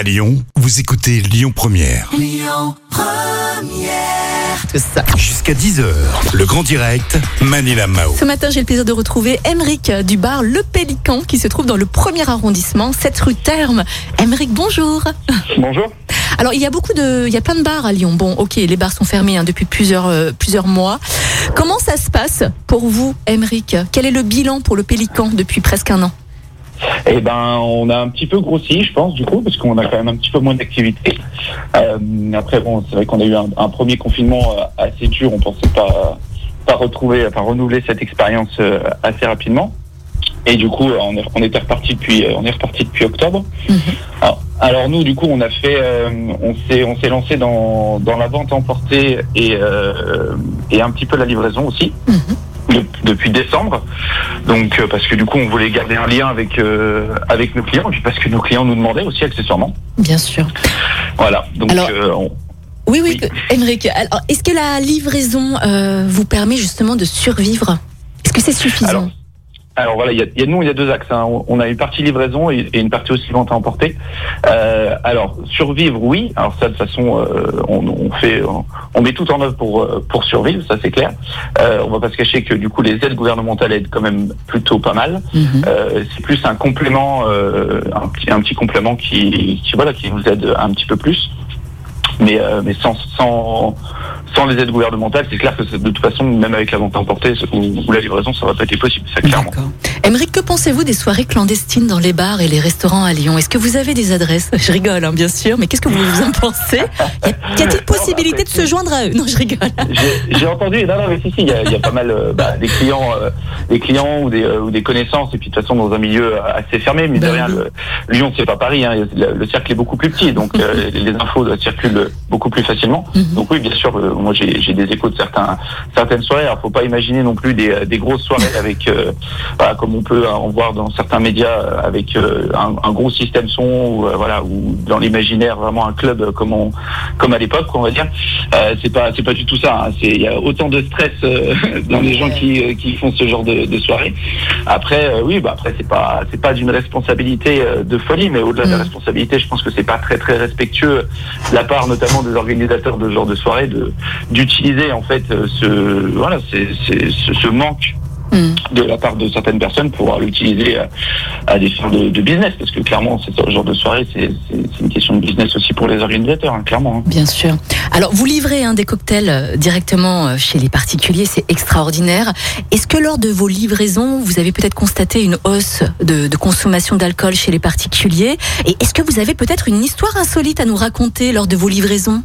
À 0.00 0.02
Lyon, 0.02 0.42
vous 0.56 0.80
écoutez 0.80 1.20
Lyon 1.20 1.52
Première. 1.54 2.08
Tout 4.72 4.78
ça. 4.78 5.04
Jusqu'à 5.18 5.52
10h, 5.52 5.84
le 6.32 6.46
grand 6.46 6.62
direct, 6.62 7.18
Manila 7.42 7.86
Mao. 7.86 8.14
Ce 8.18 8.24
matin, 8.24 8.48
j'ai 8.48 8.60
le 8.60 8.64
plaisir 8.64 8.86
de 8.86 8.92
retrouver 8.92 9.38
Emeric 9.44 9.90
du 9.90 10.16
bar 10.16 10.42
Le 10.42 10.62
Pélican 10.62 11.20
qui 11.20 11.38
se 11.38 11.48
trouve 11.48 11.66
dans 11.66 11.76
le 11.76 11.84
premier 11.84 12.26
arrondissement, 12.26 12.94
7 12.94 13.20
rue 13.20 13.34
Terme. 13.34 13.84
Emeric, 14.18 14.48
bonjour. 14.48 15.04
Bonjour. 15.58 15.92
Alors, 16.38 16.54
il 16.54 16.60
y 16.62 16.66
a 16.66 16.70
beaucoup 16.70 16.94
de, 16.94 17.26
il 17.26 17.34
y 17.34 17.36
a 17.36 17.42
plein 17.42 17.56
de 17.56 17.62
bars 17.62 17.84
à 17.84 17.92
Lyon. 17.92 18.14
Bon, 18.14 18.32
ok, 18.32 18.56
les 18.56 18.76
bars 18.78 18.94
sont 18.94 19.04
fermés 19.04 19.36
hein, 19.36 19.44
depuis 19.44 19.66
plusieurs, 19.66 20.06
euh, 20.06 20.30
plusieurs 20.32 20.66
mois. 20.66 20.98
Comment 21.54 21.78
ça 21.78 21.98
se 21.98 22.08
passe 22.10 22.42
pour 22.66 22.88
vous, 22.88 23.14
Emeric 23.26 23.76
Quel 23.92 24.06
est 24.06 24.10
le 24.10 24.22
bilan 24.22 24.62
pour 24.62 24.76
Le 24.76 24.82
Pélican 24.82 25.28
depuis 25.30 25.60
presque 25.60 25.90
un 25.90 26.04
an? 26.04 26.12
Eh 27.06 27.20
ben, 27.20 27.58
on 27.62 27.88
a 27.90 27.98
un 27.98 28.08
petit 28.08 28.26
peu 28.26 28.40
grossi, 28.40 28.82
je 28.82 28.92
pense, 28.92 29.14
du 29.14 29.24
coup, 29.24 29.42
parce 29.42 29.56
qu'on 29.56 29.76
a 29.78 29.84
quand 29.86 29.96
même 29.96 30.08
un 30.08 30.16
petit 30.16 30.30
peu 30.30 30.38
moins 30.38 30.54
d'activité. 30.54 31.18
Euh, 31.76 31.98
après, 32.34 32.60
bon, 32.60 32.82
c'est 32.88 32.96
vrai 32.96 33.06
qu'on 33.06 33.20
a 33.20 33.24
eu 33.24 33.34
un, 33.34 33.46
un 33.56 33.68
premier 33.68 33.96
confinement 33.96 34.42
euh, 34.58 34.62
assez 34.84 35.08
dur. 35.08 35.32
On 35.32 35.38
pensait 35.38 35.68
pas, 35.74 36.18
pas 36.66 36.74
retrouver, 36.76 37.26
enfin 37.26 37.40
renouveler 37.42 37.82
cette 37.86 38.00
expérience 38.02 38.56
euh, 38.60 38.80
assez 39.02 39.26
rapidement. 39.26 39.72
Et 40.46 40.56
du 40.56 40.68
coup, 40.68 40.84
on 41.00 41.16
est, 41.16 41.24
on 41.34 41.42
était 41.42 41.58
reparti 41.58 41.94
depuis, 41.94 42.24
euh, 42.24 42.32
on 42.36 42.44
est 42.44 42.50
reparti 42.50 42.84
depuis 42.84 43.04
octobre. 43.04 43.44
Alors, 44.22 44.40
alors 44.60 44.88
nous, 44.88 45.02
du 45.04 45.14
coup, 45.14 45.26
on 45.28 45.40
a 45.42 45.50
fait, 45.50 45.76
euh, 45.80 46.08
on 46.42 46.54
s'est, 46.68 46.82
on 46.84 46.96
s'est 46.96 47.08
lancé 47.10 47.36
dans, 47.36 47.98
dans 48.00 48.16
la 48.16 48.28
vente 48.28 48.52
emportée 48.52 49.20
et, 49.34 49.50
euh, 49.54 50.36
et 50.70 50.80
un 50.80 50.90
petit 50.90 51.04
peu 51.06 51.16
la 51.18 51.24
livraison 51.26 51.66
aussi. 51.66 51.92
de- 52.08 52.12
depuis 53.10 53.30
décembre. 53.30 53.84
Donc 54.46 54.78
euh, 54.78 54.86
parce 54.88 55.06
que 55.06 55.14
du 55.14 55.24
coup 55.24 55.38
on 55.38 55.48
voulait 55.48 55.70
garder 55.70 55.96
un 55.96 56.06
lien 56.06 56.28
avec 56.28 56.58
euh, 56.58 57.14
avec 57.28 57.54
nos 57.54 57.62
clients 57.62 57.88
et 57.88 57.92
puis 57.92 58.00
parce 58.02 58.18
que 58.18 58.28
nos 58.28 58.40
clients 58.40 58.64
nous 58.64 58.74
demandaient 58.74 59.02
aussi 59.02 59.24
accessoirement. 59.24 59.74
Bien 59.98 60.18
sûr. 60.18 60.46
Voilà. 61.16 61.44
Donc 61.56 61.70
Alors- 61.72 61.88
euh, 61.90 62.12
on- 62.14 62.32
Oui, 62.86 63.00
oui, 63.04 63.18
Oui. 63.22 63.28
Emeric. 63.50 63.86
Alors, 63.86 64.20
est-ce 64.28 64.42
que 64.42 64.52
la 64.52 64.80
livraison 64.80 65.56
euh, 65.64 66.06
vous 66.08 66.24
permet 66.24 66.56
justement 66.56 66.96
de 66.96 67.04
survivre? 67.04 67.78
Est-ce 68.24 68.32
que 68.32 68.40
c'est 68.40 68.52
suffisant? 68.52 68.88
Alors, 68.88 69.08
alors 69.80 69.94
voilà, 69.96 70.12
il 70.12 70.18
y 70.18 70.22
a, 70.22 70.26
y 70.36 70.42
a- 70.42 70.46
nous 70.46 70.62
il 70.62 70.66
y 70.66 70.70
a 70.70 70.74
deux 70.74 70.90
axes. 70.90 71.06
hein. 71.10 71.24
On- 71.48 71.60
a 71.60 71.66
une 71.68 71.76
partie 71.76 72.02
livraison 72.02 72.50
et, 72.50 72.68
et 72.72 72.80
une 72.80 72.90
partie 72.90 73.12
aussi 73.12 73.30
vente 73.32 73.52
à 73.52 73.54
emporter. 73.54 73.96
Euh, 74.46 74.94
alors 75.04 75.36
survivre, 75.46 76.02
oui. 76.02 76.32
Alors 76.36 76.54
ça 76.58 76.68
de 76.68 76.74
toute 76.74 76.86
façon, 76.86 77.18
euh, 77.18 77.62
on, 77.68 77.86
on 77.86 78.10
fait, 78.12 78.42
on, 78.42 78.64
on 78.94 79.02
met 79.02 79.12
tout 79.12 79.30
en 79.30 79.40
œuvre 79.42 79.56
pour 79.56 79.82
euh, 79.82 80.04
pour 80.08 80.24
survivre, 80.24 80.64
ça 80.66 80.76
c'est 80.82 80.90
clair. 80.90 81.10
Euh, 81.60 81.82
on 81.86 81.90
va 81.90 82.00
pas 82.00 82.10
se 82.10 82.16
cacher 82.16 82.42
que 82.42 82.54
du 82.54 82.68
coup 82.68 82.82
les 82.82 82.92
aides 82.92 83.14
gouvernementales 83.14 83.72
aident 83.72 83.88
quand 83.90 84.00
même 84.00 84.32
plutôt 84.46 84.78
pas 84.78 84.92
mal. 84.94 85.20
Mhm. 85.34 85.62
Euh, 85.66 86.04
c'est 86.14 86.22
plus 86.22 86.40
un 86.44 86.54
complément, 86.54 87.24
euh, 87.28 87.80
un, 87.92 88.08
petit, 88.08 88.30
un 88.30 88.40
petit 88.40 88.54
complément 88.54 88.96
qui, 88.96 89.60
qui 89.64 89.72
voilà, 89.74 89.92
qui 89.92 90.10
nous 90.10 90.22
aide 90.28 90.54
un 90.58 90.70
petit 90.72 90.86
peu 90.86 90.96
plus. 90.96 91.30
Mais, 92.18 92.38
euh, 92.38 92.60
mais 92.62 92.74
sans, 92.74 92.94
sans, 93.16 93.74
sans 94.34 94.46
les 94.46 94.60
aides 94.60 94.70
gouvernementales, 94.70 95.26
c'est 95.30 95.38
clair 95.38 95.56
que 95.56 95.62
de 95.62 95.90
toute 95.90 95.98
façon, 95.98 96.24
même 96.24 96.54
avec 96.54 96.70
la 96.70 96.78
vente 96.78 96.96
emportée 96.96 97.32
ou, 97.52 97.56
ou 97.86 97.92
la 97.92 98.00
livraison, 98.00 98.32
ça 98.32 98.46
va 98.46 98.54
pas 98.54 98.64
être 98.64 98.78
possible, 98.78 99.06
ça 99.14 99.20
clairement. 99.20 99.50
Emeric, 100.10 100.32
que 100.32 100.40
pensez-vous 100.40 100.82
des 100.82 100.92
soirées 100.92 101.24
clandestines 101.24 101.86
dans 101.86 102.00
les 102.00 102.12
bars 102.12 102.40
et 102.40 102.48
les 102.48 102.58
restaurants 102.58 103.04
à 103.04 103.12
Lyon? 103.12 103.38
Est-ce 103.38 103.48
que 103.48 103.58
vous 103.58 103.76
avez 103.76 103.94
des 103.94 104.10
adresses? 104.10 104.50
Je 104.56 104.72
rigole, 104.72 105.04
hein, 105.04 105.12
bien 105.12 105.28
sûr, 105.28 105.56
mais 105.56 105.68
qu'est-ce 105.68 105.80
que 105.80 105.88
vous 105.88 106.22
en 106.22 106.32
pensez? 106.32 106.82
Y 107.24 107.62
a-t-il 107.62 107.82
possibilité 107.86 108.42
de 108.42 108.48
se 108.48 108.66
joindre 108.66 108.92
à 108.92 109.06
eux? 109.06 109.12
Non, 109.14 109.24
je 109.28 109.36
rigole. 109.36 109.68
J'ai 110.30 110.46
entendu, 110.46 110.84
non, 110.84 110.96
non, 110.96 111.04
mais 111.08 111.20
si, 111.20 111.30
si, 111.30 111.42
il 111.42 111.48
y 111.48 111.52
a, 111.52 111.62
il 111.62 111.70
y 111.70 111.76
a 111.76 111.78
pas 111.78 111.92
mal 111.92 112.10
euh, 112.10 112.32
bah, 112.32 112.56
des 112.56 112.66
clients, 112.66 113.10
euh, 113.22 113.30
des 113.68 113.78
clients 113.78 114.22
ou 114.22 114.30
des, 114.30 114.42
euh, 114.42 114.60
ou 114.60 114.72
des 114.72 114.82
connaissances, 114.82 115.32
et 115.32 115.38
puis 115.38 115.48
de 115.48 115.54
toute 115.54 115.62
façon 115.62 115.76
dans 115.76 115.92
un 115.92 115.98
milieu 115.98 116.42
assez 116.42 116.80
fermé, 116.80 117.06
mais 117.06 117.20
de 117.20 117.26
Ben 117.26 117.32
rien, 117.32 117.46
le, 117.46 117.70
Lyon 118.08 118.32
c'est 118.36 118.46
pas 118.46 118.56
Paris, 118.56 118.84
hein, 118.84 119.06
le, 119.14 119.34
le 119.34 119.46
cercle 119.46 119.70
est 119.70 119.76
beaucoup 119.76 119.96
plus 119.96 120.10
petit, 120.10 120.32
donc 120.32 120.58
euh, 120.58 120.90
les 120.92 121.14
infos 121.14 121.46
circulent 121.58 122.10
beaucoup 122.28 122.50
plus 122.50 122.64
facilement. 122.64 123.04
Mhm. 123.14 123.34
Donc 123.34 123.50
oui, 123.52 123.60
bien 123.60 123.74
sûr, 123.74 123.96
moi 124.16 124.32
j'ai 124.32 124.74
des 124.74 124.92
échos 124.92 125.10
de 125.10 125.16
certains, 125.16 125.56
certaines 125.94 126.22
soirées. 126.22 126.46
Alors 126.46 126.60
faut 126.60 126.70
pas 126.70 126.82
imaginer 126.82 127.22
non 127.22 127.36
plus 127.36 127.54
des, 127.54 127.86
des 127.86 127.98
grosses 127.98 128.22
soirées 128.22 128.56
avec, 128.58 128.90
comme 129.78 129.94
on 129.94 129.99
peut 130.02 130.26
en 130.28 130.48
voir 130.48 130.72
dans 130.72 130.90
certains 130.90 131.20
médias, 131.20 131.48
euh, 131.62 131.80
avec 131.82 132.16
euh, 132.16 132.48
un, 132.54 132.74
un 132.88 132.92
gros 132.92 133.10
système 133.10 133.48
son, 133.48 133.62
ou 133.62 134.06
euh, 134.06 134.16
voilà, 134.16 134.42
ou 134.42 134.76
dans 134.86 134.98
l'imaginaire 134.98 135.56
vraiment 135.56 135.86
un 135.86 135.92
club 135.92 136.30
comme 136.32 136.52
on, 136.52 136.70
comme 137.18 137.32
à 137.32 137.38
l'époque, 137.38 137.66
on 137.74 137.82
va 137.82 137.90
dire. 137.90 138.06
C'est 138.82 138.92
pas, 138.92 139.10
c'est 139.14 139.22
pas 139.22 139.32
du 139.34 139.44
tout 139.46 139.56
ça. 139.56 139.86
hein. 139.86 139.90
C'est, 140.00 140.08
il 140.08 140.22
y 140.22 140.28
a 140.28 140.38
autant 140.38 140.68
de 140.68 140.82
stress 140.82 141.12
dans 141.88 142.00
les 142.00 142.14
gens 142.14 142.30
qui, 142.30 142.76
qui 142.76 142.96
font 142.96 143.12
ce 143.12 143.26
genre 143.26 143.44
de, 143.44 143.66
de 143.66 143.78
soirée. 143.78 144.12
Après, 144.66 145.20
oui, 145.22 145.40
bah 145.40 145.52
après 145.54 145.74
c'est 145.76 145.88
pas, 145.88 146.22
c'est 146.30 146.40
pas 146.40 146.52
d'une 146.52 146.70
responsabilité 146.70 147.62
de 147.84 147.98
folie, 147.98 148.30
mais 148.30 148.40
au-delà 148.40 148.66
de 148.66 148.70
la 148.72 148.76
Mm. 148.78 148.82
responsabilité, 148.82 149.38
je 149.38 149.46
pense 149.48 149.62
que 149.62 149.70
c'est 149.70 149.82
pas 149.84 149.98
très 149.98 150.16
très 150.16 150.36
respectueux 150.38 151.06
de 151.50 151.54
la 151.54 151.64
part 151.64 151.86
notamment 151.86 152.22
des 152.22 152.34
organisateurs 152.34 152.96
de 152.96 153.08
ce 153.08 153.14
genre 153.14 153.26
de 153.26 153.34
soirée 153.34 153.66
de 153.66 153.92
d'utiliser 154.30 154.92
en 154.92 155.02
fait 155.02 155.22
ce 155.28 155.66
voilà 156.16 156.38
c'est, 156.50 156.68
c'est, 156.86 157.10
ce, 157.10 157.32
ce 157.34 157.48
manque 157.48 157.94
Mhm. 158.32 158.54
de 158.72 158.82
la 158.82 158.96
part 158.96 159.16
de 159.16 159.28
certaines 159.28 159.58
personnes 159.58 159.90
pour 159.90 160.18
l'utiliser 160.18 160.78
à, 160.78 160.88
à 161.46 161.58
des 161.58 161.70
fins 161.70 161.90
de, 161.90 162.08
de 162.08 162.20
business 162.20 162.52
parce 162.58 162.70
que 162.70 162.80
clairement 162.80 163.18
ce 163.18 163.50
genre 163.50 163.64
de 163.64 163.74
soirée 163.74 164.06
c'est, 164.12 164.30
une 164.80 164.88
question 164.88 165.16
de 165.16 165.20
business 165.20 165.54
aussi 165.56 165.72
pour 165.72 165.88
les 165.88 166.00
organisateurs 166.00 166.54
hein, 166.54 166.62
clairement 166.64 166.98
hein. 166.98 167.02
Bien 167.06 167.26
sûr. 167.26 167.56
Alors, 167.92 168.12
vous 168.12 168.24
livrez 168.24 168.64
hein, 168.64 168.74
des 168.74 168.84
cocktails 168.84 169.28
euh, 169.28 169.56
directement 169.56 170.28
euh, 170.28 170.36
chez 170.36 170.58
les 170.58 170.68
particuliers, 170.68 171.26
c'est 171.26 171.44
extraordinaire. 171.50 172.32
Est-ce 172.70 172.86
que 172.86 172.98
lors 172.98 173.18
de 173.18 173.28
vos 173.28 173.48
livraisons, 173.48 174.20
vous 174.20 174.38
avez 174.38 174.52
peut-être 174.52 174.74
constaté 174.74 175.24
une 175.24 175.36
hausse 175.44 175.82
de, 176.02 176.28
de 176.28 176.36
consommation 176.36 176.96
d'alcool 176.96 177.34
chez 177.34 177.50
les 177.50 177.58
particuliers? 177.58 178.38
Et 178.66 178.76
est-ce 178.80 178.94
que 178.94 179.02
vous 179.02 179.18
avez 179.18 179.34
peut-être 179.34 179.68
une 179.68 179.82
histoire 179.82 180.16
insolite 180.16 180.60
à 180.60 180.64
nous 180.64 180.76
raconter 180.76 181.32
lors 181.32 181.46
de 181.46 181.56
vos 181.56 181.68
livraisons? 181.68 182.22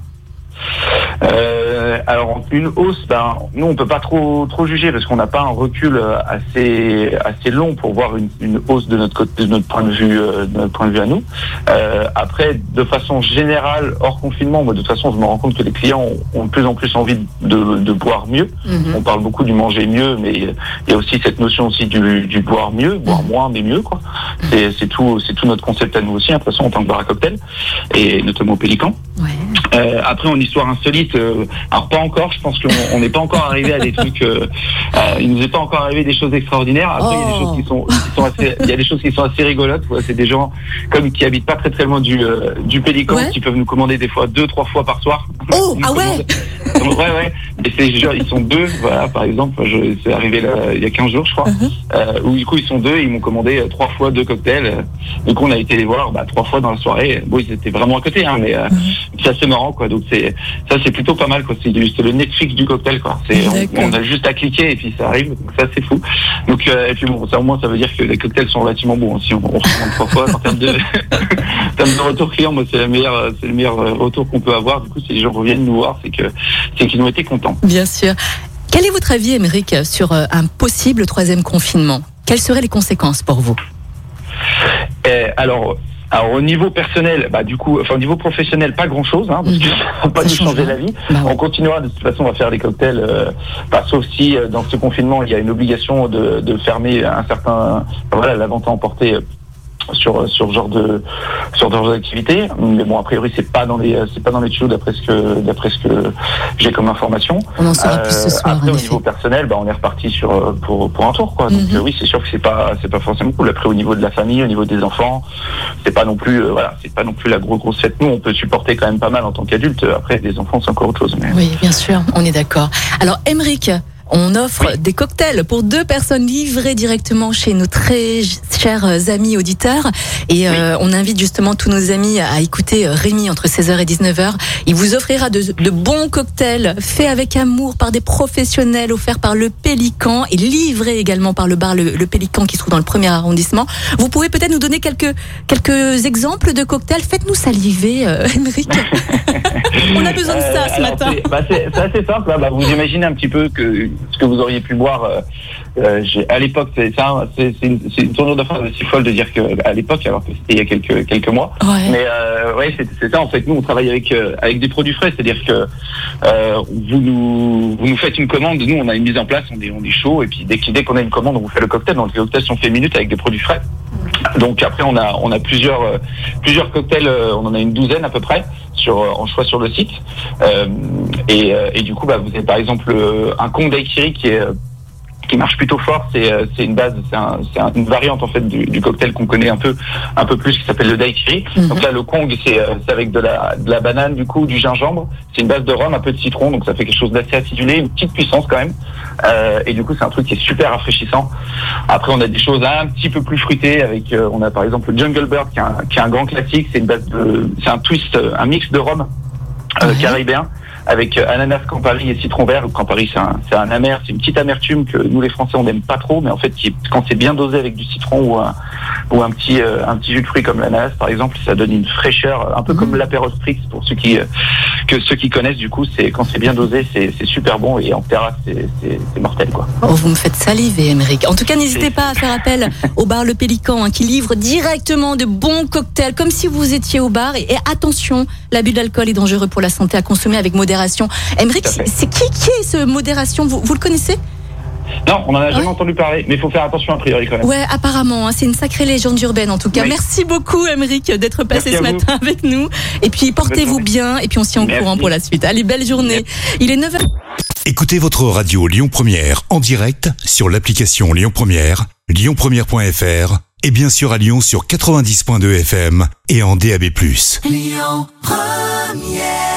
Euh, 1.24 2.00
alors 2.08 2.42
une 2.52 2.68
hausse, 2.76 3.06
ben 3.08 3.38
nous 3.54 3.66
on 3.68 3.76
peut 3.76 3.86
pas 3.86 4.00
trop 4.00 4.46
trop 4.48 4.66
juger 4.68 4.92
parce 4.92 5.06
qu'on 5.06 5.16
n'a 5.16 5.28
pas 5.28 5.42
un 5.42 5.50
recul 5.50 5.96
euh, 5.96 6.18
assez 6.28 7.16
assez 7.24 7.52
long 7.52 7.74
pour 7.76 7.94
voir 7.94 8.18
une, 8.18 8.30
une 8.42 8.62
hausse 8.68 8.88
de 8.88 8.98
notre 8.98 9.14
côté, 9.16 9.44
de 9.46 9.50
notre 9.50 9.66
point 9.66 9.84
de 9.84 9.92
vue, 9.92 10.20
euh, 10.20 10.46
de 10.46 10.58
notre 10.58 10.74
point 10.74 10.88
de 10.88 10.92
vue 10.92 11.00
à 11.00 11.06
nous. 11.06 11.24
Euh, 11.70 12.06
après, 12.16 12.60
de 12.74 12.84
façon 12.84 13.22
générale, 13.22 13.96
hors 14.02 14.20
confinement, 14.20 14.64
moi 14.64 14.74
de 14.74 14.80
toute 14.80 14.88
façon 14.88 15.12
je 15.12 15.18
me 15.18 15.26
rends 15.26 15.38
compte 15.38 15.56
que 15.56 15.64
les 15.64 15.72
clients 15.72 16.02
ont, 16.34 16.40
ont 16.42 16.46
de 16.46 16.50
plus 16.50 16.66
en 16.66 16.74
plus 16.74 16.96
envie 16.96 17.18
de, 17.42 17.78
de 17.78 17.94
boire 17.94 18.28
mieux. 18.28 18.50
On 18.96 19.02
parle 19.02 19.22
beaucoup 19.22 19.44
du 19.44 19.54
manger 19.54 19.88
mieux, 19.88 20.18
mais 20.18 20.34
il 20.34 20.54
y 20.90 20.94
a 20.94 20.98
aussi 20.98 21.20
cette 21.24 21.40
notion 21.40 21.68
aussi 21.68 21.86
du, 21.86 22.28
du 22.28 22.42
boire 22.42 22.72
mieux, 22.72 22.98
boire 22.98 23.24
moins 23.24 23.50
mais 23.50 23.62
mieux 23.62 23.82
quoi. 23.82 24.00
C'est 24.52 24.88
tout 24.88 25.20
c'est 25.20 25.34
tout 25.34 25.48
notre 25.48 25.64
concept 25.64 25.96
à 25.96 26.02
nous 26.02 26.14
aussi, 26.14 26.34
hein, 26.34 26.38
de 26.38 26.44
toute 26.44 26.54
façon 26.54 26.66
en 26.66 26.70
tant 26.70 26.84
que 26.84 26.88
bar 26.88 27.00
à 27.00 27.04
cocktail 27.04 27.38
et 27.94 28.22
notamment 28.22 28.54
au 28.54 28.58
Pélican. 28.58 28.94
Ouais. 29.20 29.30
Euh, 29.74 30.02
après, 30.06 30.30
en 30.30 30.40
histoire 30.40 30.68
insolite, 30.70 31.16
euh, 31.16 31.46
alors 31.72 31.90
pas 31.90 31.98
encore, 31.98 32.32
je 32.32 32.40
pense 32.42 32.58
qu'on 32.60 32.70
on 32.94 33.00
n'est 33.00 33.10
pas 33.10 33.20
encore 33.20 33.46
arrivé 33.46 33.74
à 33.74 33.80
des 33.80 33.92
trucs, 33.92 34.22
euh, 34.22 34.48
euh, 34.96 35.00
il 35.20 35.34
nous 35.34 35.42
est 35.42 35.48
pas 35.48 35.58
encore 35.60 35.82
arrivé 35.82 36.04
des 36.04 36.14
choses 36.14 36.34
extraordinaires. 36.34 36.90
Après, 36.92 37.16
il 37.16 37.20
y 37.20 37.24
a 37.24 37.28
des 37.34 37.40
choses 37.40 37.58
qui 37.58 37.64
sont, 37.68 37.84
qui 37.86 38.16
sont 38.16 38.24
assez, 38.26 38.56
il 38.62 38.70
y 38.70 38.74
a 38.74 38.78
des 38.78 38.84
choses 38.86 39.02
qui 39.02 39.12
sont 39.12 39.24
assez 39.24 39.44
rigolotes. 39.44 39.84
C'est 40.06 40.14
des 40.16 40.26
gens 40.28 40.52
comme 40.92 41.12
qui 41.12 41.26
habitent 41.26 41.46
pas 41.46 41.56
très 41.56 41.70
très 41.72 41.86
loin 41.86 42.00
du, 42.02 42.22
euh, 42.24 42.54
du 42.66 42.82
Pélican, 42.82 43.16
Ouais. 43.16 43.30
qui 43.32 43.40
peuvent 43.40 43.56
nous 43.56 43.66
commander 43.66 43.98
des 43.98 44.08
fois 44.08 44.28
deux, 44.28 44.48
trois 44.48 44.66
fois 44.66 44.84
par 44.84 45.02
soir. 45.02 45.28
Oh, 45.54 45.76
nous 45.78 45.86
ah 45.86 45.92
ouais 45.94 46.26
Ouais, 46.84 46.96
ouais. 46.96 47.34
Et 47.66 47.72
c'est 47.76 47.96
genre, 47.96 48.14
ils 48.14 48.26
sont 48.28 48.40
deux, 48.40 48.66
voilà, 48.82 49.08
par 49.08 49.24
exemple, 49.24 49.64
je- 49.66 49.96
c'est 50.04 50.14
arrivé 50.14 50.40
là, 50.40 50.52
il 50.74 50.84
y 50.84 50.86
a 50.86 50.90
15 50.92 51.12
jours, 51.12 51.26
je 51.26 51.32
crois, 51.34 51.46
Uh-huh. 51.50 51.72
euh, 51.96 52.20
où 52.24 52.36
du 52.36 52.46
coup, 52.46 52.58
ils 52.58 52.66
sont 52.68 52.78
deux, 52.78 53.00
ils 53.02 53.10
m'ont 53.10 53.20
commandé 53.20 53.58
euh, 53.58 53.68
trois 53.68 53.88
fois 53.98 54.12
deux 54.12 54.24
cocktails. 54.24 54.86
Donc, 55.26 55.42
on 55.42 55.50
a 55.52 55.58
été 55.58 55.76
les 55.76 55.86
voir, 55.86 56.12
bah, 56.12 56.26
trois 56.28 56.44
fois 56.44 56.62
dans 56.62 56.72
la 56.72 56.78
soirée. 56.78 57.24
Bon, 57.26 57.40
ils 57.40 57.52
étaient 57.52 57.72
vraiment 57.72 57.98
à 57.98 58.02
côté, 58.02 58.24
hein, 58.26 58.38
mais 58.40 58.54
euh, 58.56 58.68
c'est 59.22 59.30
assez 59.30 59.48
marrant, 59.48 59.72
quoi. 59.72 59.88
Donc, 59.90 60.04
c'est, 60.12 60.36
ça, 60.70 60.78
c'est 60.84 60.92
plutôt 60.92 61.16
pas 61.16 61.28
mal, 61.28 61.44
quoi. 61.44 61.56
C'est, 61.64 61.72
c'est 61.74 62.04
le 62.04 62.12
Netflix 62.12 62.54
du 62.54 62.66
cocktail, 62.66 63.00
quoi. 63.00 63.20
C'est, 63.28 63.48
on, 63.48 63.68
on 63.90 63.94
a 63.94 64.04
juste 64.04 64.28
à 64.28 64.34
cliquer 64.34 64.72
et 64.72 64.76
puis 64.76 64.94
ça 64.98 65.08
arrive. 65.10 65.30
Donc, 65.30 65.52
ça, 65.58 65.66
c'est 65.74 65.84
fou. 65.84 66.00
Donc, 66.48 66.68
euh, 66.68 66.88
et 66.90 66.94
puis 66.94 67.06
bon, 67.08 67.28
ça, 67.28 67.40
au 67.40 67.44
moins, 67.44 67.60
ça 67.60 67.68
veut 67.68 67.78
dire 67.78 67.90
que 67.98 68.04
les 68.04 68.18
cocktails 68.18 68.50
sont 68.50 68.60
relativement 68.60 68.96
bons. 68.98 69.20
Si 69.20 69.34
on, 69.34 69.38
on 69.38 69.58
recommande 69.58 69.92
trois 69.96 70.08
fois, 70.08 70.26
en 70.36 70.40
termes 70.40 70.58
de, 70.60 70.68
en 70.70 71.76
termes 71.78 71.96
de 71.96 72.02
retour 72.10 72.32
client, 72.32 72.52
moi, 72.52 72.64
c'est 72.70 72.78
la 72.78 72.88
meilleure, 72.88 73.32
c'est 73.42 73.48
le 73.48 73.54
meilleur 73.54 73.80
euh, 73.80 73.94
retour 73.94 74.30
qu'on 74.30 74.40
peut 74.40 74.54
avoir. 74.54 74.82
Du 74.82 74.90
coup, 74.90 75.00
si 75.00 75.14
les 75.14 75.22
gens 75.22 75.32
reviennent 75.32 75.66
nous 75.66 75.76
voir, 75.76 76.00
c'est 76.04 76.10
que, 76.12 76.24
c'est 76.78 76.86
qu'ils 76.88 77.02
ont 77.02 77.08
été 77.08 77.24
contents. 77.24 77.55
Bien 77.64 77.86
sûr. 77.86 78.14
Quel 78.72 78.86
est 78.86 78.90
votre 78.90 79.12
avis, 79.12 79.34
Émeric, 79.34 79.76
sur 79.86 80.12
euh, 80.12 80.26
un 80.32 80.46
possible 80.48 81.06
troisième 81.06 81.44
confinement? 81.44 82.02
Quelles 82.26 82.40
seraient 82.40 82.62
les 82.62 82.70
conséquences 82.70 83.22
pour 83.22 83.40
vous? 83.40 83.56
Euh, 85.08 85.28
alors, 85.38 85.78
alors 86.12 86.32
au 86.32 86.42
niveau 86.42 86.70
personnel, 86.70 87.30
bah 87.32 87.44
du 87.44 87.58
coup, 87.58 87.80
enfin 87.80 87.96
au 87.96 87.98
niveau 87.98 88.16
professionnel, 88.16 88.74
pas 88.74 88.88
grand 88.88 89.04
chose, 89.04 89.30
hein, 89.30 89.42
parce 89.44 89.58
que 89.58 89.66
ça 89.66 89.76
va 90.04 90.10
pas 90.10 90.22
Ça 90.22 90.28
nous 90.28 90.36
change 90.36 90.48
changer 90.50 90.66
la 90.66 90.76
vie. 90.76 90.94
Bah 91.10 91.20
ouais. 91.24 91.32
On 91.32 91.36
continuera 91.36 91.82
de 91.82 91.88
toute 91.88 92.02
façon 92.02 92.26
à 92.28 92.34
faire 92.34 92.50
les 92.50 92.58
cocktails, 92.60 93.00
euh, 93.00 93.32
bah, 93.70 93.84
sauf 93.88 94.06
si 94.16 94.36
euh, 94.36 94.48
dans 94.48 94.64
ce 94.64 94.76
confinement 94.76 95.24
il 95.24 95.30
y 95.30 95.36
a 95.36 95.40
une 95.40 95.50
obligation 95.50 96.08
de, 96.08 96.42
de 96.42 96.58
fermer 96.58 97.04
un 97.04 97.24
certain, 97.26 97.86
voilà, 98.12 98.36
la 98.36 98.48
vente 98.48 98.68
à 98.68 98.72
emporter. 98.72 99.18
Euh, 99.90 99.94
sur 99.94 100.28
sur 100.30 100.48
ce 100.50 100.54
genre 100.54 100.70
de 100.70 101.04
sur 101.56 101.70
ce 101.70 101.76
genre 101.76 101.90
d'activité. 101.90 102.48
Mais 102.60 102.84
bon, 102.84 102.98
a 103.00 103.04
priori, 103.04 103.32
c'est 103.36 103.52
pas 103.52 103.66
dans 103.66 103.78
les 103.78 103.98
c'est 104.14 104.22
pas 104.24 104.32
dans 104.32 104.40
les 104.42 104.50
tuyaux 104.50 104.68
d'après 104.68 104.94
ce 104.94 105.02
que 105.02 105.40
d'après 105.42 105.70
ce 105.70 105.80
que 105.80 106.12
j'ai 106.58 106.72
comme 106.72 106.88
information. 106.90 107.40
On 107.58 107.66
en 107.68 107.74
saura 107.74 107.98
plus 108.00 108.14
ce 108.24 108.30
soir. 108.30 108.56
Après, 108.58 108.72
au 108.72 108.76
niveau 108.76 109.00
personnel, 109.00 109.46
bah, 109.48 109.58
on 109.60 109.68
est 109.68 109.72
reparti 109.72 110.10
sur 110.10 110.56
pour 110.62 110.90
pour 110.92 111.06
un 111.06 111.12
tour, 111.12 111.34
quoi. 111.36 111.50
Donc 111.50 111.62
Mhm. 111.70 111.76
euh, 111.78 111.82
oui, 111.82 111.96
c'est 111.98 112.06
sûr 112.06 112.20
que 112.22 112.28
c'est 112.32 112.40
pas 112.40 112.72
c'est 112.82 112.90
pas 112.92 113.00
forcément 113.00 113.32
cool. 113.32 113.50
Après, 113.50 113.68
au 113.68 113.74
niveau 113.74 113.96
de 113.96 114.02
la 114.02 114.12
famille, 114.12 114.44
au 114.44 114.48
niveau 114.48 114.66
des 114.66 114.82
enfants, 114.84 115.24
c'est 115.84 115.92
pas 115.92 116.06
non 116.06 116.16
plus 116.16 116.42
euh, 116.44 116.52
voilà, 116.52 116.76
c'est 116.82 116.94
pas 116.94 117.04
non 117.04 117.14
plus 117.14 117.30
la 117.30 117.40
grosse 117.40 117.60
grosse 117.60 117.80
fête. 117.82 117.96
Nous, 118.02 118.08
on 118.08 118.20
peut 118.20 118.34
supporter 118.34 118.76
quand 118.76 118.88
même 118.88 119.00
pas 119.00 119.10
mal 119.10 119.24
en 119.24 119.32
tant 119.32 119.46
qu'adulte. 119.46 119.84
Après, 119.96 120.20
des 120.20 120.38
enfants, 120.40 120.60
c'est 120.62 120.70
encore 120.72 120.90
autre 120.90 121.00
chose. 121.00 121.16
Mais 121.20 121.32
Oui, 121.36 121.52
bien 121.62 121.72
sûr, 121.72 122.02
on 122.16 122.24
est 122.26 122.32
d'accord. 122.32 122.70
Alors, 123.00 123.18
Emeric, 123.26 123.72
on 124.12 124.36
offre 124.36 124.78
des 124.78 124.94
cocktails 124.94 125.44
pour 125.44 125.64
deux 125.64 125.84
personnes 125.84 126.26
livrés 126.28 126.76
directement 126.76 127.32
chez 127.32 127.54
nos 127.54 127.66
très 127.66 128.22
chers 128.58 129.10
amis 129.10 129.36
auditeurs. 129.38 129.90
Et 130.30 130.48
euh, 130.48 130.78
on 130.80 130.94
invite 130.94 131.20
justement 131.20 131.56
tous 131.56 131.70
nos 131.70 131.92
amis 131.92 132.20
à 132.20 132.40
écouter 132.42 132.88
euh, 132.88 132.94
Rémi 132.94 133.30
entre 133.30 133.48
16h 133.48 133.80
et 133.80 133.86
19h. 133.86 134.34
Il 134.68 134.76
vous 134.76 134.96
offrira 134.96 135.30
de, 135.30 135.42
de 135.42 135.70
bons 135.70 136.10
cocktails 136.10 136.76
faits 136.80 137.08
avec 137.08 137.36
amour 137.36 137.76
par 137.78 137.92
des 137.92 138.02
professionnels, 138.02 138.94
offerts 138.94 139.20
par 139.20 139.36
le 139.36 139.50
Pélican 139.50 140.26
et 140.32 140.38
livrés 140.38 141.00
également 141.00 141.34
par 141.34 141.48
le 141.48 141.56
bar 141.56 141.76
le, 141.76 141.92
le 141.92 142.08
Pélican 142.08 142.46
qui 142.46 142.56
se 142.56 142.60
trouve 142.60 142.72
dans 142.72 142.78
le 142.78 142.84
premier 142.84 143.08
arrondissement. 143.08 143.66
Vous 144.00 144.10
pouvez 144.10 144.30
peut-être 144.30 144.52
nous 144.52 144.60
donner 144.60 144.80
quelques, 144.80 145.14
quelques 145.48 146.06
exemples 146.06 146.54
de 146.54 146.64
cocktails. 146.64 147.02
Faites-nous 147.02 147.36
saliver, 147.36 148.08
euh, 148.08 148.28
on 149.96 150.06
a 150.06 150.14
besoin 150.14 150.36
de 150.36 150.42
ça 150.42 150.66
Euh, 150.66 150.68
ce 150.70 150.74
alors, 150.76 150.90
matin. 150.92 151.12
c'est- 151.14 151.30
bah, 151.30 151.38
assez 151.84 152.06
simple. 152.06 152.32
hein. 152.32 152.38
Bah, 152.40 152.50
vous 152.52 152.62
imaginez 152.70 153.06
un 153.06 153.14
petit 153.14 153.28
peu 153.28 153.50
que 153.50 153.90
ce 154.12 154.18
que 154.18 154.26
vous 154.26 154.40
auriez 154.40 154.60
pu 154.62 154.76
boire. 154.76 155.04
euh, 155.04 155.22
euh, 155.78 156.02
à 156.30 156.40
l'époque, 156.40 156.70
c'est 156.76 156.96
ça, 156.96 157.28
c'est 157.38 157.54
c'est 157.60 157.68
une, 157.68 157.80
une 157.98 158.14
tournure 158.14 158.36
de 158.36 158.44
phrase 158.44 158.62
aussi 158.62 158.84
folle 158.86 159.04
de 159.04 159.12
dire 159.12 159.32
que 159.34 159.42
à 159.68 159.74
l'époque, 159.74 160.06
alors 160.06 160.24
que 160.24 160.32
c'était 160.32 160.54
il 160.54 160.58
y 160.60 160.62
a 160.62 160.66
quelques 160.66 161.06
quelques 161.06 161.30
mois. 161.30 161.54
Ouais. 161.64 161.90
Mais 161.92 162.06
euh, 162.08 162.56
ouais, 162.56 162.76
c'est 163.00 163.12
ça 163.12 163.22
en 163.22 163.28
fait. 163.28 163.46
Nous, 163.48 163.56
on 163.56 163.62
travaille 163.62 163.90
avec 163.90 164.12
euh, 164.12 164.36
avec 164.42 164.60
des 164.60 164.70
produits 164.70 164.94
frais, 164.94 165.12
c'est-à-dire 165.14 165.44
que 165.46 165.66
euh, 166.24 166.56
vous 166.90 167.00
nous 167.02 167.76
vous 167.78 167.88
nous 167.88 167.98
faites 167.98 168.18
une 168.18 168.28
commande. 168.28 168.60
Nous, 168.60 168.76
on 168.76 168.88
a 168.88 168.96
une 168.96 169.04
mise 169.04 169.18
en 169.18 169.26
place, 169.26 169.44
on 169.56 169.60
est 169.62 169.72
on 169.72 169.84
est 169.84 169.92
chaud, 169.92 170.24
et 170.24 170.28
puis 170.28 170.46
dès 170.46 170.84
qu'on 170.84 170.96
a 170.96 171.02
une 171.02 171.10
commande, 171.10 171.36
on 171.38 171.42
vous 171.42 171.50
fait 171.50 171.62
le 171.62 171.68
cocktail. 171.68 171.96
Donc 171.96 172.14
les 172.14 172.20
cocktails 172.20 172.44
sont 172.44 172.56
faits 172.58 172.72
minutes 172.72 172.96
avec 172.96 173.10
des 173.10 173.18
produits 173.18 173.40
frais. 173.40 173.62
Donc 174.40 174.64
après, 174.64 174.84
on 174.84 174.96
a 174.96 175.14
on 175.22 175.32
a 175.32 175.40
plusieurs 175.40 175.82
euh, 175.82 175.98
plusieurs 176.42 176.72
cocktails. 176.72 177.08
euh, 177.08 177.36
on 177.36 177.46
en 177.46 177.54
a 177.54 177.60
une 177.60 177.74
douzaine 177.74 178.06
à 178.06 178.10
peu 178.10 178.20
près 178.20 178.44
sur 178.76 179.02
euh, 179.02 179.10
en 179.16 179.26
choix 179.26 179.44
sur 179.44 179.60
le 179.60 179.72
site. 179.72 179.92
Euh, 180.42 180.68
et, 181.28 181.54
euh, 181.54 181.70
et 181.74 181.82
du 181.82 181.96
coup, 181.96 182.06
bah, 182.06 182.18
vous 182.18 182.30
avez 182.30 182.44
par 182.44 182.58
exemple 182.58 182.96
un 183.40 183.50
con 183.50 183.68
daiquiri 183.68 184.14
qui 184.14 184.28
est 184.28 184.42
qui 185.28 185.38
marche 185.38 185.58
plutôt 185.58 185.78
fort, 185.80 186.08
c'est 186.14 186.32
euh, 186.32 186.46
une 186.60 186.76
base, 186.76 186.96
c'est 187.10 187.16
un, 187.16 187.40
c'est 187.54 187.60
un- 187.60 187.72
une 187.74 187.86
variante 187.86 188.22
en 188.24 188.28
fait 188.28 188.48
du, 188.48 188.66
du 188.66 188.82
cocktail 188.82 189.14
qu'on 189.14 189.26
connaît 189.26 189.50
un 189.50 189.58
peu 189.58 189.76
un 190.16 190.26
peu 190.26 190.38
plus 190.38 190.58
qui 190.58 190.66
s'appelle 190.66 190.90
le 190.90 190.98
daiquiri. 190.98 191.44
Mhm. 191.56 191.68
Donc 191.68 191.82
là 191.84 191.92
le 191.92 192.04
Kong 192.04 192.34
c'est 192.46 192.60
euh, 192.60 192.76
avec 192.88 193.12
de 193.12 193.20
la 193.20 193.56
de 193.58 193.70
la 193.70 193.80
banane 193.80 194.16
du 194.16 194.26
coup, 194.26 194.46
du 194.46 194.58
gingembre, 194.58 195.08
c'est 195.34 195.42
une 195.42 195.48
base 195.48 195.64
de 195.64 195.74
rhum, 195.74 195.94
un 195.94 196.00
peu 196.00 196.12
de 196.12 196.18
citron, 196.18 196.52
donc 196.52 196.66
ça 196.66 196.74
fait 196.76 196.86
quelque 196.86 196.98
chose 196.98 197.12
d'assez 197.12 197.36
acidulé, 197.36 197.76
une 197.78 197.90
petite 197.90 198.14
puissance 198.14 198.46
quand 198.48 198.58
même. 198.58 198.74
Euh, 199.26 199.60
et 199.66 199.74
du 199.74 199.84
coup 199.84 199.94
c'est 199.98 200.04
un 200.04 200.10
truc 200.10 200.28
qui 200.28 200.34
est 200.34 200.40
super 200.40 200.72
rafraîchissant. 200.72 201.30
Après 201.88 202.12
on 202.14 202.22
a 202.22 202.28
des 202.28 202.40
choses 202.40 202.62
un 202.64 202.88
petit 202.88 203.10
peu 203.10 203.22
plus 203.22 203.38
fruitées 203.38 203.82
avec 203.82 204.14
on 204.32 204.42
a 204.42 204.52
par 204.52 204.64
exemple 204.64 204.92
le 204.92 204.98
Jungle 204.98 205.26
Bird 205.26 205.50
qui 205.52 205.60
est 205.60 205.62
un, 205.62 205.78
qui 205.90 206.00
est 206.00 206.02
un 206.02 206.10
grand 206.10 206.26
classique, 206.26 206.68
c'est 206.72 206.80
une 206.80 206.86
base 206.86 207.06
de 207.08 207.50
c'est 207.64 207.70
un 207.70 207.78
twist, 207.80 208.18
un 208.38 208.46
mix 208.46 208.72
de 208.72 208.80
rhum 208.80 209.08
caribéen 210.02 210.48
avec 210.86 211.18
euh, 211.18 211.26
ananas 211.28 211.60
Campari 211.68 212.10
et 212.10 212.16
citron 212.16 212.46
vert. 212.46 212.66
Campari, 212.74 213.10
c'est 213.12 213.20
un, 213.20 213.40
c'est 213.50 213.56
un 213.56 213.70
amer, 213.72 214.02
c'est 214.06 214.12
une 214.12 214.20
petite 214.20 214.38
amertume 214.38 214.86
que 214.86 214.98
nous 214.98 215.22
les 215.22 215.30
Français 215.30 215.58
on 215.58 215.64
n'aime 215.64 215.82
pas 215.82 215.98
trop, 215.98 216.22
mais 216.22 216.32
en 216.32 216.38
fait 216.38 216.52
qui, 216.52 216.76
quand 216.92 217.04
c'est 217.08 217.16
bien 217.16 217.34
dosé 217.34 217.60
avec 217.60 217.76
du 217.76 217.84
citron 217.84 218.22
ou 218.22 218.38
un 218.38 218.56
ou 219.12 219.22
un 219.22 219.30
petit 219.32 219.62
euh, 219.62 219.86
un 219.88 219.98
petit 219.98 220.14
jus 220.14 220.22
de 220.22 220.28
fruits 220.28 220.44
comme 220.44 220.60
l'ananas 220.60 220.92
par 220.98 221.10
exemple, 221.10 221.38
ça 221.46 221.56
donne 221.56 221.72
une 221.72 221.86
fraîcheur, 221.86 222.58
un 222.58 222.64
peu 222.64 222.74
comme 222.74 222.96
l'apéro 222.96 223.30
spritz 223.30 223.60
pour 223.70 223.84
ceux 223.84 223.96
qui 223.96 224.18
euh, 224.20 224.26
que 224.88 225.00
ceux 225.02 225.16
qui 225.16 225.30
connaissent. 225.30 225.58
Du 225.58 225.70
coup, 225.70 225.86
c'est 225.96 226.12
quand 226.12 226.26
c'est 226.32 226.40
bien 226.40 226.54
dosé, 226.54 226.88
c'est 226.94 227.26
super 227.26 227.60
bon 227.60 227.80
et 227.80 227.94
en 227.94 228.02
terrasse 228.02 228.36
c'est 228.46 229.20
mortel 229.20 229.50
quoi. 229.50 229.68
Oh, 229.82 229.88
vous 229.88 230.10
me 230.10 230.16
faites 230.16 230.36
saliver, 230.36 230.90
Émeric. 230.90 231.26
En 231.28 231.36
tout 231.36 231.46
cas, 231.46 231.56
n'hésitez 231.56 231.92
pas 231.92 232.10
à 232.10 232.14
faire 232.14 232.32
appel 232.32 232.70
au 232.96 233.06
bar 233.06 233.24
Le 233.24 233.34
Pélican, 233.34 233.84
hein, 233.84 233.90
qui 233.90 234.04
livre 234.04 234.36
directement 234.36 235.16
de 235.16 235.26
bons 235.26 235.68
cocktails, 235.68 236.14
comme 236.14 236.32
si 236.32 236.48
vous 236.48 236.74
étiez 236.74 237.00
au 237.00 237.10
bar. 237.10 237.36
Et, 237.36 237.44
et 237.44 237.58
attention, 237.72 238.28
l'abus 238.52 238.74
d'alcool 238.74 239.10
est 239.10 239.14
dangereux 239.14 239.48
pour 239.48 239.62
la 239.62 239.70
santé 239.70 239.98
à 239.98 240.02
consommer 240.02 240.38
avec 240.38 240.54
modération. 240.54 241.08
Émeric, 241.40 241.68
c'est 241.68 242.10
qui 242.10 242.30
qui 242.30 242.50
est 242.60 242.64
ce 242.64 242.86
modération? 242.86 243.46
Vous, 243.46 243.62
vous 243.62 243.74
le 243.74 243.80
connaissez? 243.80 244.18
Non, 245.08 245.24
on 245.28 245.36
en 245.36 245.40
a 245.40 245.52
jamais 245.52 245.64
Ouais. 245.64 245.68
entendu 245.68 245.94
parler, 245.94 246.26
mais 246.28 246.36
il 246.36 246.42
faut 246.42 246.50
faire 246.50 246.64
attention 246.64 246.94
a 246.94 246.98
priori 246.98 247.28
quand 247.28 247.38
même. 247.38 247.46
Ouais, 247.48 247.64
apparemment, 247.70 248.28
hein, 248.28 248.32
c'est 248.36 248.46
une 248.46 248.54
sacrée 248.54 248.86
légende 248.86 249.20
urbaine 249.22 249.52
en 249.52 249.58
tout 249.58 249.70
cas. 249.70 249.84
Oui. 249.84 249.90
Merci 249.90 250.26
beaucoup, 250.26 250.66
Émeric, 250.68 251.12
d'être 251.12 251.44
passé 251.44 251.72
Merci 251.72 251.72
ce 251.72 251.78
vous. 251.92 251.94
matin 252.00 252.20
avec 252.22 252.44
nous. 252.44 252.70
Et 253.02 253.10
puis, 253.10 253.32
portez-vous 253.32 253.80
bien, 253.80 254.18
et 254.20 254.28
puis 254.28 254.40
on 254.40 254.44
s'y 254.44 254.60
en 254.60 254.66
Merci. 254.66 254.82
courant 254.82 254.98
pour 254.98 255.10
la 255.10 255.20
suite. 255.20 255.44
Allez, 255.46 255.64
belle 255.64 255.86
journée. 255.86 256.26
Il 256.60 256.72
est 256.72 256.78
9h. 256.78 257.00
Écoutez 257.68 257.98
votre 258.00 258.24
radio 258.26 258.68
Lyon 258.68 258.90
Première 258.90 259.42
en 259.50 259.60
direct 259.60 260.10
sur 260.24 260.50
l'application 260.50 261.14
Lyon 261.14 261.32
Première, 261.34 261.86
lyonpremière.fr 262.10 263.40
et 263.64 263.72
bien 263.72 263.90
sûr 263.90 264.12
à 264.12 264.18
Lyon 264.20 264.40
sur 264.42 264.68
90.2 264.68 265.60
FM 265.62 266.08
et 266.30 266.44
en 266.44 266.56
DAB+. 266.56 266.84
Lyon 267.50 268.08
Première 268.22 269.55